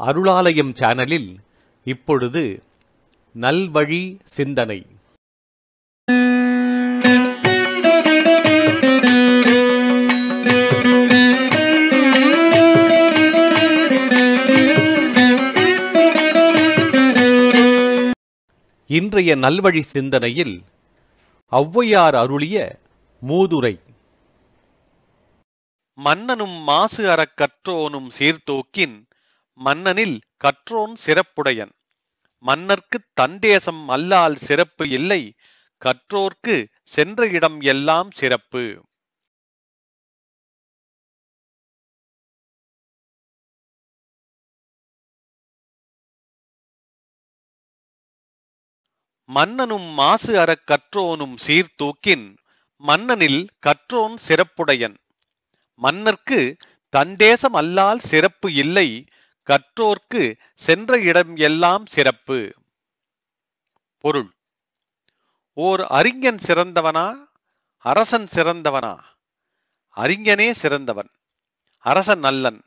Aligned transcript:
அருளாலயம் 0.00 0.72
சேனலில் 0.72 1.30
இப்பொழுது 1.86 2.62
நல்வழி 3.40 4.16
சிந்தனை. 4.24 4.86
இன்றைய 18.86 19.36
நல்வழி 19.36 19.80
சிந்தனையில் 19.80 20.62
ஔவையார் 21.52 22.16
அருளிய 22.16 22.56
மூதுரை. 23.22 23.74
மன்னனும் 25.98 26.58
மாசு 26.62 27.02
அறக்கற்றோனும் 27.14 28.10
சீர்தோக்கின் 28.18 28.18
சீர்தூக்கின் 28.18 28.96
மன்னனில் 29.58 30.20
கற்றோன் 30.44 30.94
சிறப்புடையன். 31.06 31.72
மன்னர்க்குத் 32.44 33.10
தந்தேசம் 33.14 33.88
அல்லால் 33.88 34.36
சிறப்பு 34.36 34.88
இல்லை 34.88 35.22
கற்றோர்க்கு 35.82 36.56
சென்ற 36.84 37.26
இடம் 37.28 37.60
எல்லாம் 37.60 38.10
சிறப்பு. 38.10 38.64
மன்னனும் 49.28 49.88
மாசு 49.92 50.38
அறக் 50.38 50.64
கற்றோனும் 50.66 51.36
சீர்தூக்கின் 51.36 52.24
மன்னனில் 52.82 53.46
கற்றோன் 53.66 54.16
சிறப்புடையன். 54.28 54.96
மன்னர்க்கு 55.82 56.40
தந்தேசம் 56.92 57.52
அல்லால் 57.52 57.98
சிறப்பு 57.98 58.52
இல்லை 58.54 58.88
கற்றோர்க்கு 59.50 60.36
சென்ற 60.54 60.98
இடம் 61.00 61.36
எல்லாம் 61.36 61.86
சிறப்பு. 61.86 62.54
பொருள். 63.98 64.32
ஓர் 65.52 65.86
அறிஞன் 65.86 66.36
சிறந்தவனா? 66.36 67.28
அரசன் 67.78 68.28
சிறந்தவனா? 68.34 69.00
அறிஞனே 69.96 70.50
சிறந்தவன். 70.52 71.10
அரசன் 71.78 72.18
நல்லன். 72.18 72.62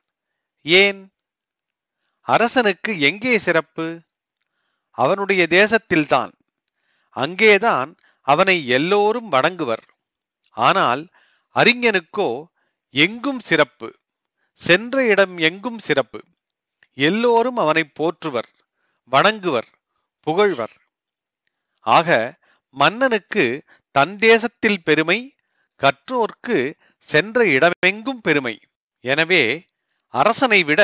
ஏன்? 0.61 1.13
அரசனுக்கு 2.21 2.99
எங்கே 2.99 3.37
சிறப்பு? 3.37 4.01
அவனுடைய 4.91 5.47
தேசத்தில்தான். 5.49 6.31
அங்கேதான் 7.09 7.97
அவனை 8.21 8.67
எல்லோரும் 8.67 9.31
வணங்குவர். 9.31 9.85
ஆனால் 10.49 11.09
அறிஞனுக்கோ 11.55 12.45
எங்கும் 12.89 13.39
சிறப்பு? 13.39 13.99
சென்ற 14.53 15.05
இடம் 15.05 15.37
எங்கும் 15.37 15.79
சிறப்பு? 15.79 16.23
எல்லோரும் 16.97 17.57
அவனை 17.57 17.91
போற்றுவர் 17.99 18.49
வணங்குவர் 19.11 19.69
புகழ்வர். 20.19 20.75
ஆக 21.79 22.09
மன்னனுக்கு 22.75 23.63
தன் 23.91 24.17
தேசத்தில் 24.17 24.83
பெருமை 24.83 25.35
கற்றோர்க்கு 25.79 26.73
சென்ற 26.97 27.45
இடமெங்கும் 27.45 28.21
பெருமை. 28.21 28.59
எனவே 28.99 29.65
அரசனை 30.07 30.63
விட 30.63 30.81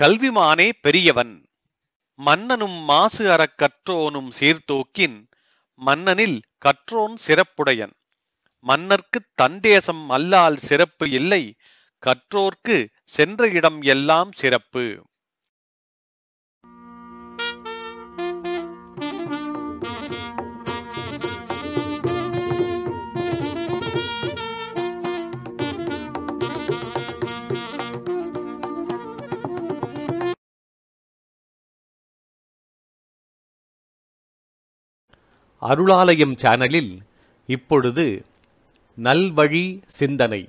கல்விமானே 0.00 0.70
பெரியவன். 0.80 1.34
மன்னனும் 2.18 2.78
மாசு 2.82 3.30
அறக் 3.30 3.58
கற்றோனும் 3.58 4.30
சீர்தூக்கின் 4.30 5.28
மன்னனில் 5.80 6.42
கற்றோன் 6.64 7.14
சிறப்புடையன். 7.26 7.94
மன்னர்க்குத் 8.64 9.30
தந்தேசம் 9.34 10.08
அல்லால் 10.08 10.56
சிறப்பு 10.56 11.10
இல்லை 11.10 11.54
கற்றோர்க்கு 12.02 12.76
சென்ற 13.04 13.48
இடம் 13.48 13.82
எல்லாம் 13.82 14.32
சிறப்பு. 14.32 14.84
அருளாலயம் 35.62 36.36
சேனலில் 36.36 37.00
இப்பொழுது 37.46 38.24
நல்வழி 38.96 39.82
சிந்தனை. 39.86 40.48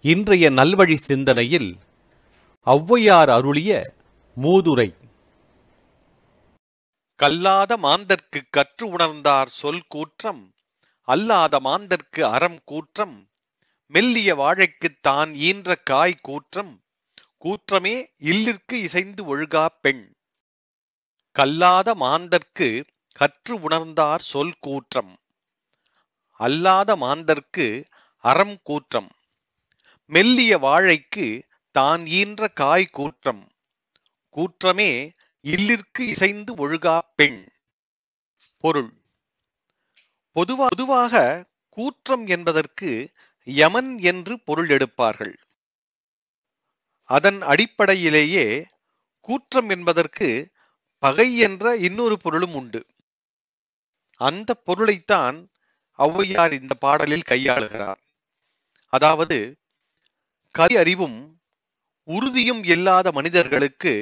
இன்றைய 0.00 0.50
நல்வழி 0.50 0.96
சிந்தனையில் 0.96 1.76
ஔவையார் 2.66 3.30
அருளிய 3.30 3.94
மூதுரை. 4.42 4.94
கல்லாத 7.16 7.76
மாந்தர்க்கு 7.76 8.42
கற்று 8.50 8.86
உணர்ந்தார் 8.88 9.46
சொல் 9.46 9.82
கூற்றம் 9.88 10.51
அல்லாத 11.08 11.60
மாந்தர்க்கு 11.60 12.24
அறம் 12.26 12.64
கூற்றம் 12.64 13.16
மெல்லிய 13.92 14.34
வாழைக்குத் 14.34 15.00
தான் 15.00 15.34
ஈன்ற 15.34 15.74
காய் 15.82 16.14
கூற்றம் 16.22 16.72
கூற்றமே 17.44 17.94
இல்லிற்கு 18.22 18.72
இசைந்து 18.72 19.22
ஒழுகா 19.24 19.66
பெண். 19.80 20.04
கல்லாத 21.36 21.94
மாந்தர்க்கு 21.94 22.68
கற்று 23.18 23.54
உணர்ந்தார் 23.58 24.22
சொல் 24.22 24.56
கூற்றம் 24.60 25.12
அல்லாத 26.40 26.96
மாந்தர்க்கு 26.96 27.66
அறம் 28.24 28.58
கூற்றம் 28.62 29.10
மெல்லிய 30.10 30.58
வாழைக்கு 30.58 31.26
தான் 31.74 32.06
ஈன்ற 32.06 32.48
காய் 32.52 32.86
கூற்றம் 32.90 33.42
கூற்றமே 34.34 34.90
இல்லிற்கு 35.44 36.02
இசைந்து 36.06 36.52
ஒழுகா 36.54 36.98
பெண். 37.16 37.40
பொருள் 38.64 38.92
பொதுவா 40.36 40.66
பொதுவாக 40.68 41.14
கூற்றம் 41.68 42.26
என்பதற்கு 42.26 42.90
யமன் 43.46 43.98
என்று 43.98 44.40
பொருள் 44.44 44.68
எடுப்பார்கள். 44.68 45.34
அதன் 47.10 47.40
அடிப்படையிலேயே 47.42 48.46
கூற்றம் 49.20 49.68
என்பதற்கு 49.68 50.28
பகை 50.98 51.38
என்ற 51.38 51.76
இன்னொரு 51.76 52.16
பொருளும் 52.18 52.54
உண்டு. 52.54 52.80
அந்த 54.20 54.54
பொருளைத்தான் 54.54 55.38
ஔவையார் 55.98 56.52
இந்த 56.52 56.74
பாடலில் 56.74 57.28
கையாளுகிறார். 57.28 58.00
அதாவது 58.92 59.38
கல்வி 60.54 60.76
அறிவும் 60.76 61.18
உறுதியும் 62.08 62.64
இல்லாத 62.64 63.12
மனிதர்களுக்கு 63.12 63.92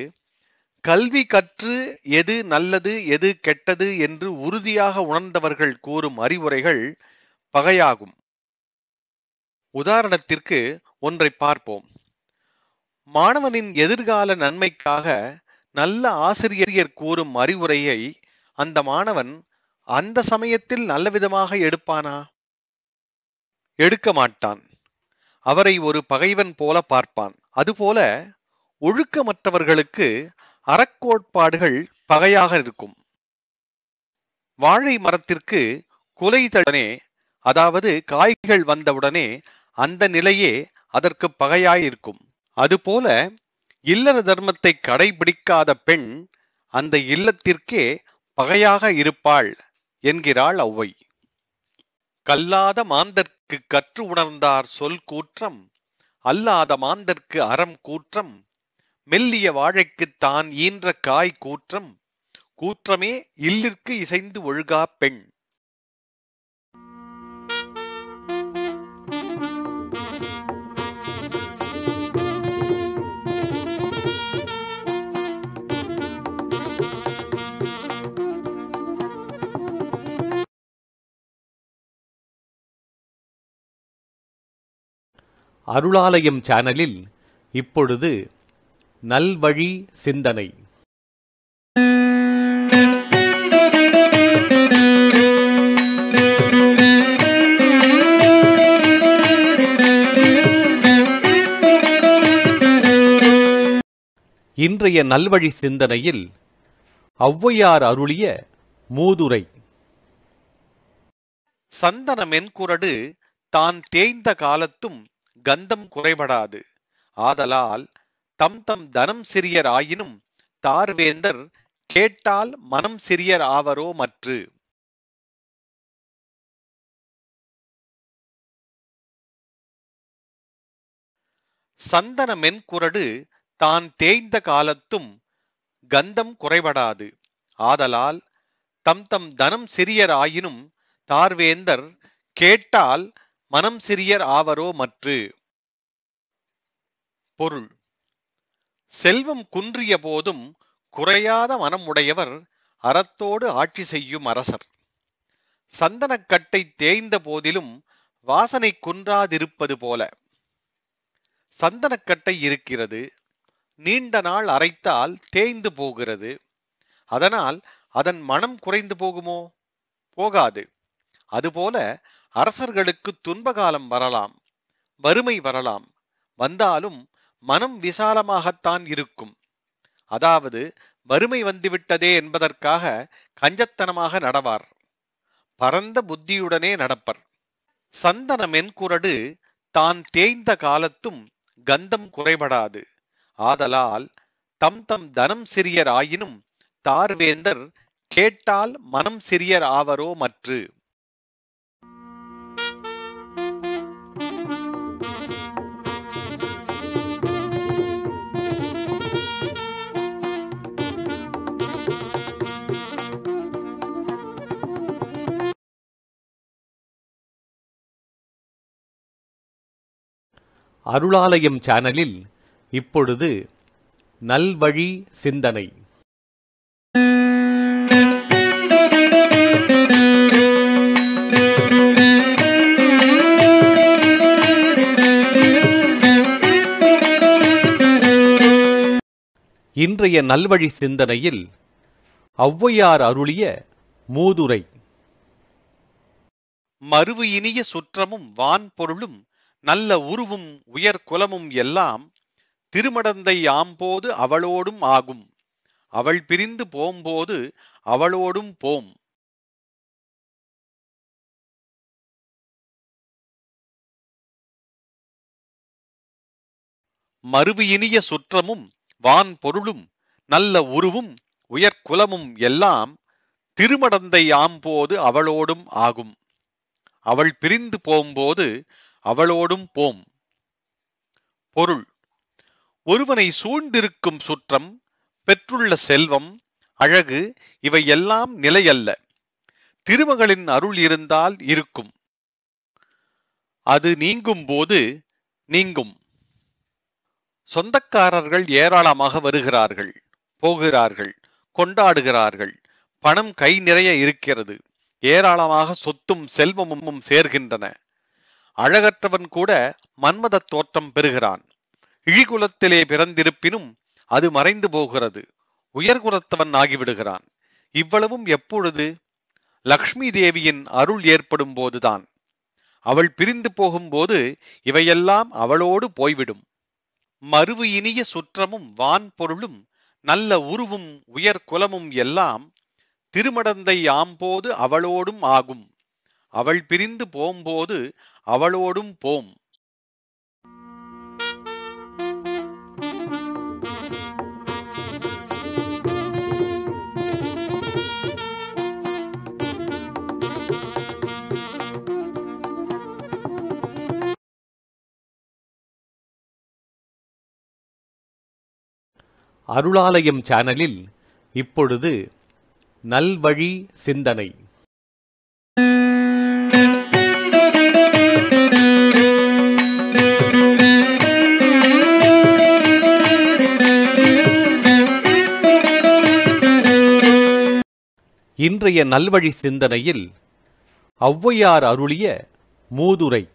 கல்வி 0.81 1.25
கற்று 1.25 1.99
எது 2.03 2.45
நல்லது 2.45 3.07
எது 3.07 3.39
கெட்டது 3.41 3.99
என்று 3.99 4.41
உறுதியாக 4.41 5.03
உணர்ந்தவர்கள் 5.03 5.81
கூறும் 5.81 6.19
அறிவுரைகள் 6.19 6.97
பகையாகும். 7.59 8.15
உதாரணத்திற்கு 9.75 10.79
ஒன்றை 10.99 11.31
பார்ப்போம். 11.31 11.87
மாணவனின் 13.05 13.75
எதிர்கால 13.75 14.35
நன்மைக்காக 14.35 15.39
நல்ல 15.71 16.11
ஆசிரியர் 16.11 16.93
கூறும் 16.93 17.35
அறிவுரையை 17.35 18.21
அந்த 18.53 18.83
மாணவன் 18.83 19.43
அந்த 19.83 20.23
சமயத்தில் 20.23 20.89
நல்லவிதமாக 20.89 21.57
எடுப்பானா? 21.57 22.25
எடுக்க 23.75 24.13
மாட்டான். 24.13 24.63
அவரை 25.39 25.79
ஒரு 25.79 26.05
பகைவன் 26.07 26.53
போல 26.57 26.81
பார்ப்பான். 26.81 27.35
அதுபோல 27.51 28.27
ஒழுக்கமற்றவர்களுக்கு 28.83 30.29
அறக்கோட்பாடுகள் 30.73 31.79
பகையாக 32.07 32.53
இருக்கும். 32.59 32.97
வாழை 34.59 34.95
மரத்திற்கு 34.99 35.61
குலை 36.21 36.43
தடனே 36.49 36.87
அதாவது 37.47 37.91
காய்கள் 38.05 38.65
வந்தவுடனே 38.65 39.27
அந்த 39.79 40.03
நிலையே 40.09 40.53
அதற்கு 40.95 41.27
பகையாயிருக்கும். 41.39 42.21
அதுபோல 42.57 43.07
இல்லற 43.87 44.17
தர்மத்தை 44.23 44.73
கடைபிடிக்காத 44.89 45.71
பெண் 45.85 46.09
அந்த 46.75 46.95
இல்லத்திற்கே 47.15 47.85
பகையாக 48.39 48.93
இருப்பாள் 48.93 49.51
என்கிறாள் 50.05 50.59
ஒளவை 50.61 50.91
கல்லாத 52.27 52.81
மாந்தர்க்கு 52.85 53.57
கற்று 53.67 54.03
உணர்ந்தார் 54.05 54.69
சொல் 54.69 55.03
கூற்றம் 55.05 55.61
அல்லாத 56.25 56.77
மாந்தர்க்கு 56.77 57.39
அறம் 57.43 57.77
கூற்றம் 57.83 58.33
மெல்லிய 59.09 59.53
வாழைக்குத் 59.53 60.19
தான் 60.19 60.51
ஈன்ற 60.51 60.93
காய் 60.93 61.33
கூற்றம் 61.39 61.91
கூற்றமே 62.63 63.13
இல்லிற்கு 63.41 63.91
இசைந்து 63.91 64.41
ஒழுகா 64.43 64.83
பெண். 64.99 65.21
அருளாலயம் 85.69 86.41
சேனலில் 86.41 86.99
இப்பொழுது 87.55 88.11
நல்வழி 89.03 89.87
சிந்தனை. 89.91 90.55
இன்றைய 104.55 105.05
நல்வழி 105.05 105.49
சிந்தனையில் 105.49 106.31
ஔவையார் 107.21 107.83
அருளிய 107.83 108.47
மூதுரை. 108.97 109.43
சந்தன 111.69 112.25
மென்குரடு 112.25 113.13
தான் 113.49 113.81
தேய்ந்த 113.89 114.35
காலத்தும் 114.35 115.07
கந்தம் 115.45 115.89
குறைபடாது. 115.97 116.61
ஆதலால் 117.13 117.87
தம் 118.41 118.61
தம் 118.65 118.85
தனம் 118.89 119.23
சிறியர் 119.33 119.69
ஆயினும் 119.69 120.13
தார்வேந்தர் 120.65 121.41
கேட்டால் 121.91 122.53
மனம் 122.73 122.99
சிறியர் 123.09 123.45
ஆவரோ 123.57 123.87
மற்று. 124.01 124.37
சந்தன 131.81 132.31
மென்குரடு 132.35 133.05
தான் 133.61 133.87
தேய்ந்த 133.97 134.37
காலத்தும் 134.41 135.11
கந்தம் 135.91 136.33
குறைபடாது. 136.43 137.09
ஆதலால் 137.59 138.21
தம் 138.87 139.05
தம் 139.05 139.29
தனம் 139.35 139.67
சிறியர் 139.77 140.15
ஆயினும் 140.23 140.61
தார்வேந்தர் 141.11 141.87
கேட்டால் 142.37 143.05
மனம் 143.53 143.81
சிறியர் 143.89 144.27
ஆவரோ 144.39 144.69
மற்று. 144.73 145.19
பொருள். 147.41 147.69
செல்வம் 148.93 149.49
குன்றிய 149.49 149.99
போதும் 149.99 150.57
குறையாத 150.91 151.57
மனம் 151.59 151.87
உடையவர் 151.87 152.43
அறத்தோடு 152.83 153.49
ஆட்சி 153.49 153.83
செய்யும் 153.85 154.25
அரசர். 154.25 154.67
சந்தனக்கட்டை 155.79 156.75
தேய்ந்த 156.77 157.19
போதிலும் 157.19 157.85
வாசனை 158.21 158.79
குன்றாதிருப்பது 158.87 159.73
போல. 159.73 160.09
சந்தனக்கட்டை 161.61 162.41
இருக்கிறது. 162.41 163.13
நீண்ட 163.75 164.21
நாள் 164.21 164.47
அரைத்தால் 164.47 165.17
தேய்ந்து 165.29 165.73
போகிறது. 165.73 166.39
அதனால் 167.05 167.61
அதன் 167.89 168.21
மனம் 168.21 168.59
குறைந்து 168.59 168.95
போகுமோ? 168.95 169.39
போகாது. 170.15 170.71
அதுபோல 171.27 172.03
அரசர்களுக்கு 172.29 173.13
துன்பகாலம் 173.23 173.89
வரலாம். 173.89 174.43
வறுமை 174.97 175.41
வரலாம். 175.41 175.93
வந்தாலும் 176.35 177.09
மனம் 177.45 177.83
விசாலமாகத்தான் 177.83 178.87
இருக்கும். 178.87 179.35
அதாவது 180.05 180.73
வறுமை 181.03 181.45
வந்துவிட்டதே 181.45 182.15
என்பதற்காக 182.15 182.85
கஞ்சத்தனமாக 183.43 184.21
நடவார். 184.21 184.67
பரந்த 185.61 186.03
புத்தியுடனே 186.09 186.73
நடப்பர். 186.77 187.21
சந்தன 187.95 188.47
மென்குரடு 188.47 189.35
தான் 189.75 190.01
தேய்ந்த 190.11 190.57
காலத்தும் 190.57 191.21
கந்தம் 191.67 192.09
குறைபடாது. 192.17 192.83
ஆதலால் 193.39 194.07
தம் 194.61 194.85
தம் 194.85 195.11
தனம் 195.11 195.45
சிறியர் 195.55 195.89
ஆயினும் 195.89 196.37
தார்வேந்தர் 196.89 197.63
கேட்டால் 198.11 198.73
மனம் 198.95 199.21
சிறியர் 199.31 199.67
ஆவரோ 199.79 200.13
மற்று. 200.15 200.59
அருளாலயம் 220.87 221.59
சேனலில் 221.61 222.17
இப்பொழுது 222.71 223.49
நல்வழி 224.27 225.05
சிந்தனை. 225.11 225.73
இன்றைய 239.73 240.23
நல்வழி 240.23 240.69
சிந்தனையில் 240.69 241.49
ஔவையார் 242.39 243.03
அருளிய 243.03 243.43
மூதுரை. 244.09 244.63
மறுவு 246.83 247.23
இனிய 247.23 247.63
சுற்றமும் 247.63 248.33
வான் 248.35 248.71
பொருளும் 248.75 249.19
நல்ல 249.65 249.99
உருவும் 249.99 250.49
உயர் 250.67 251.03
குலமும் 251.05 251.49
எல்லாம் 251.63 252.05
திருமடந்தை 252.73 253.37
ஆம்போது 253.51 254.09
அவளோடும் 254.25 254.81
ஆகும். 254.81 255.25
அவள் 255.93 256.21
பிரிந்து 256.25 256.65
போம்போது 256.69 257.37
அவளோடும் 257.87 258.53
போம். 258.59 258.91
மறுவு 267.25 267.65
இனிய 267.69 267.97
சுற்றமும் 268.01 268.65
வான் 269.05 269.33
பொருளும் 269.41 269.83
நல்ல 270.31 270.63
உருவும் 270.77 271.11
உயர்குலமும் 271.51 272.29
எல்லாம் 272.39 272.91
திருமடந்தை 273.59 274.25
ஆம்போது 274.35 274.95
அவளோடும் 275.09 275.65
ஆகும். 275.67 276.13
அவள் 277.07 277.33
பிரிந்து 277.41 277.79
போகும்போது 277.81 278.47
அவளோடும் 279.05 279.67
போம். 279.73 280.05
பொருள். 281.51 281.89
ஒருவனை 282.83 283.31
சூழ்ந்திருக்கும் 283.31 284.21
சுற்றம் 284.21 284.83
பெற்றுள்ள 285.25 285.75
செல்வம் 285.75 286.41
அழகு 286.75 287.33
இவை 287.61 287.87
எல்லாம் 287.87 288.43
நிலையல்ல. 288.43 288.95
திருமகளின் 289.91 290.47
அருள் 290.47 290.77
இருந்தால் 290.77 291.37
இருக்கும். 291.39 291.91
அது 293.63 293.97
நீங்கும் 293.97 294.45
போது 294.47 295.03
நீங்கும். 295.47 296.01
சொந்தக்காரர்கள் 297.55 298.51
ஏராளமாக 298.51 299.21
வருகிறார்கள் 299.21 300.03
போகிறார்கள் 300.37 301.19
கொண்டாடுகிறார்கள். 301.57 302.53
பணம் 302.99 303.35
கை 303.35 303.59
நிறைய 303.59 303.95
இருக்கிறது. 303.95 304.57
ஏராளமாக 304.99 305.75
சொத்தும் 305.75 306.27
செல்வமும் 306.27 307.01
சேர்கின்றன. 307.09 307.75
அழகற்றவன் 308.57 309.29
கூட 309.29 309.75
மன்மதத் 310.03 310.47
தோற்றம் 310.47 310.93
பெறுகிறான். 310.93 311.45
இழிகுலத்திலே 312.05 312.85
பிறந்திருப்பினும் 312.85 313.75
அது 314.07 314.31
மறைந்து 314.31 314.71
போகிறது. 314.71 315.27
உயர்குலத்தவன் 315.75 316.53
ஆகிவிடுகிறான். 316.53 317.25
இவ்வளவும் 317.71 318.27
எப்பொழுது? 318.27 318.97
லக்ஷ்மி 319.63 320.11
தேவியின் 320.11 320.65
அருள் 320.67 321.05
ஏற்படும் 321.05 321.55
போதுதான். 321.55 322.07
அவள் 322.81 323.13
பிரிந்து 323.13 323.53
போகும்போது 323.53 324.37
இவையெல்லாம் 324.63 325.31
அவளோடு 325.31 325.93
போய்விடும். 325.93 326.43
மறுவு 327.31 327.63
இனிய 327.63 328.05
சுற்றமும் 328.05 328.73
வான் 328.75 329.11
பொருளும் 329.17 329.67
நல்ல 330.01 330.39
உருவும் 330.39 331.03
உயர் 331.07 331.45
குலமும் 331.45 331.91
எல்லாம் 331.91 332.53
திருமடந்தை 333.17 333.91
ஆம்போது 333.91 334.47
அவளோடும் 334.47 335.21
ஆகும். 335.21 335.71
அவள் 336.29 336.65
பிரிந்து 336.65 337.09
போம்போது 337.09 337.93
அவளோடும் 338.27 338.95
போம். 338.99 339.35
அருளாலயம் 359.49 360.21
சேனலில் 360.23 360.87
இப்பொழுது 361.33 362.13
நல்வழி 362.89 363.69
சிந்தனை. 363.73 364.35
இன்றைய 378.41 378.85
நல்வழி 378.85 379.31
சிந்தனையில் 379.31 380.11
ஔவையார் 381.01 381.65
அருளிய 381.65 382.29
மூதுரை. 382.77 383.29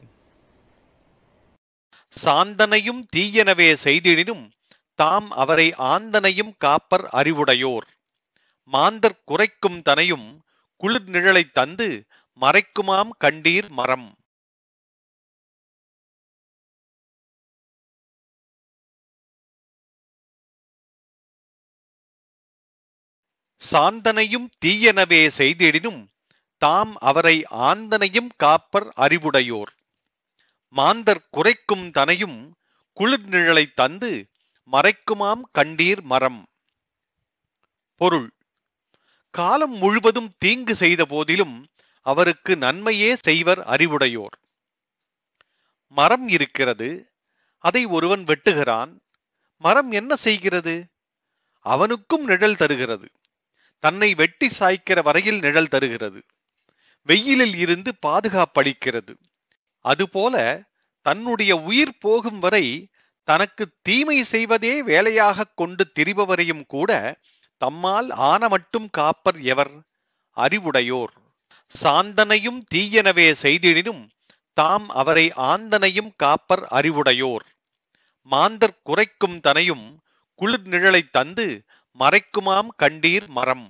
சாந்தனையும் 2.24 3.06
தீயனவே 3.16 3.76
செய்திடினும் 3.84 4.50
தாம் 4.96 5.32
அவரை 5.32 5.74
ஆந்தனையும் 5.78 6.54
காப்பர் 6.58 7.10
அறிவுடையோர். 7.14 7.88
மாந்தர் 8.64 9.22
குறைக்கும் 9.26 9.82
தனையும் 9.82 10.42
குளிர் 10.78 11.10
நிழலைத் 11.10 11.54
தந்து 11.54 12.06
மறைக்குமாம் 12.42 13.10
கண்டீர் 13.24 13.70
மரம். 13.70 14.16
சாந்தனையும் 23.72 24.50
தீயனவே 24.66 25.32
செய்திடினும் 25.38 26.08
தாம் 26.58 26.96
அவரை 26.96 27.46
ஆந்தனையும் 27.52 28.28
காப்பர் 28.36 28.94
அறிவுடையோர். 28.98 29.76
மாந்தர் 30.70 31.28
குறைக்கும் 31.30 31.92
தனையும் 31.92 32.56
குளிர் 32.94 33.28
நிழலைத் 33.28 33.76
தந்து 33.76 34.30
மறைக்குமாம் 34.72 35.42
கண்டீர் 35.58 36.02
மரம். 36.02 36.48
பொருள். 37.96 38.32
காலம் 39.32 39.78
முழுவதும் 39.78 40.34
தீங்கு 40.38 40.76
செய்த 40.76 41.06
போதிலும் 41.06 41.68
அவருக்கு 42.02 42.58
நன்மையே 42.58 43.16
செய்வர் 43.16 43.60
அறிவுடையோர். 43.60 44.38
மரம் 45.88 46.28
இருக்கிறது 46.28 47.12
அதை 47.60 47.86
ஒருவன் 47.86 48.24
வெட்டுகிறான். 48.24 49.00
மரம் 49.58 49.92
என்ன 49.92 50.16
செய்கிறது? 50.16 50.88
அவனுக்கும் 51.60 52.26
நிழல் 52.26 52.56
தருகிறது. 52.56 53.10
தன்னை 53.86 54.14
வெட்டி 54.14 54.50
சாய்க்கிற 54.60 55.04
வரையில் 55.04 55.40
நிழல் 55.40 55.68
தருகிறது. 55.68 56.24
வெயிலில் 57.02 57.56
இருந்து 57.56 57.94
பாதுகாப்பளிக்கிறது. 58.06 59.16
அதுபோல 59.82 60.64
தன்னுடைய 61.02 61.56
உயிர் 61.56 61.98
போகும் 61.98 62.40
வரை 62.40 62.90
தனக்கு 63.24 63.68
தீமை 63.82 64.24
செய்வதே 64.24 64.84
வேலையாகக் 64.84 65.54
கொண்டு 65.56 65.92
திரிபவரையும் 66.00 66.66
கூட 66.66 67.20
தம்மால் 67.66 68.12
ஆன 68.12 68.48
மட்டும் 68.48 68.90
காப்பர் 68.90 69.42
எவர்? 69.42 69.72
அறிவுடையோர். 70.38 71.14
சாந்தனையும் 71.82 72.62
தீயனவே 72.76 73.36
செய்திடினும் 73.42 74.10
தாம் 74.54 74.90
அவரை 74.90 75.32
ஆந்தனையும் 75.38 76.12
காப்பர் 76.16 76.68
அறிவுடையோர். 76.72 77.46
மாந்தர் 78.22 78.80
குறைக்கும் 78.84 79.40
தனையும் 79.40 80.00
குளிர் 80.36 80.68
நிழலைத் 80.68 81.12
தந்து 81.12 81.64
மறைக்குமாம் 82.00 82.70
கண்டீர் 82.84 83.28
மரம். 83.28 83.66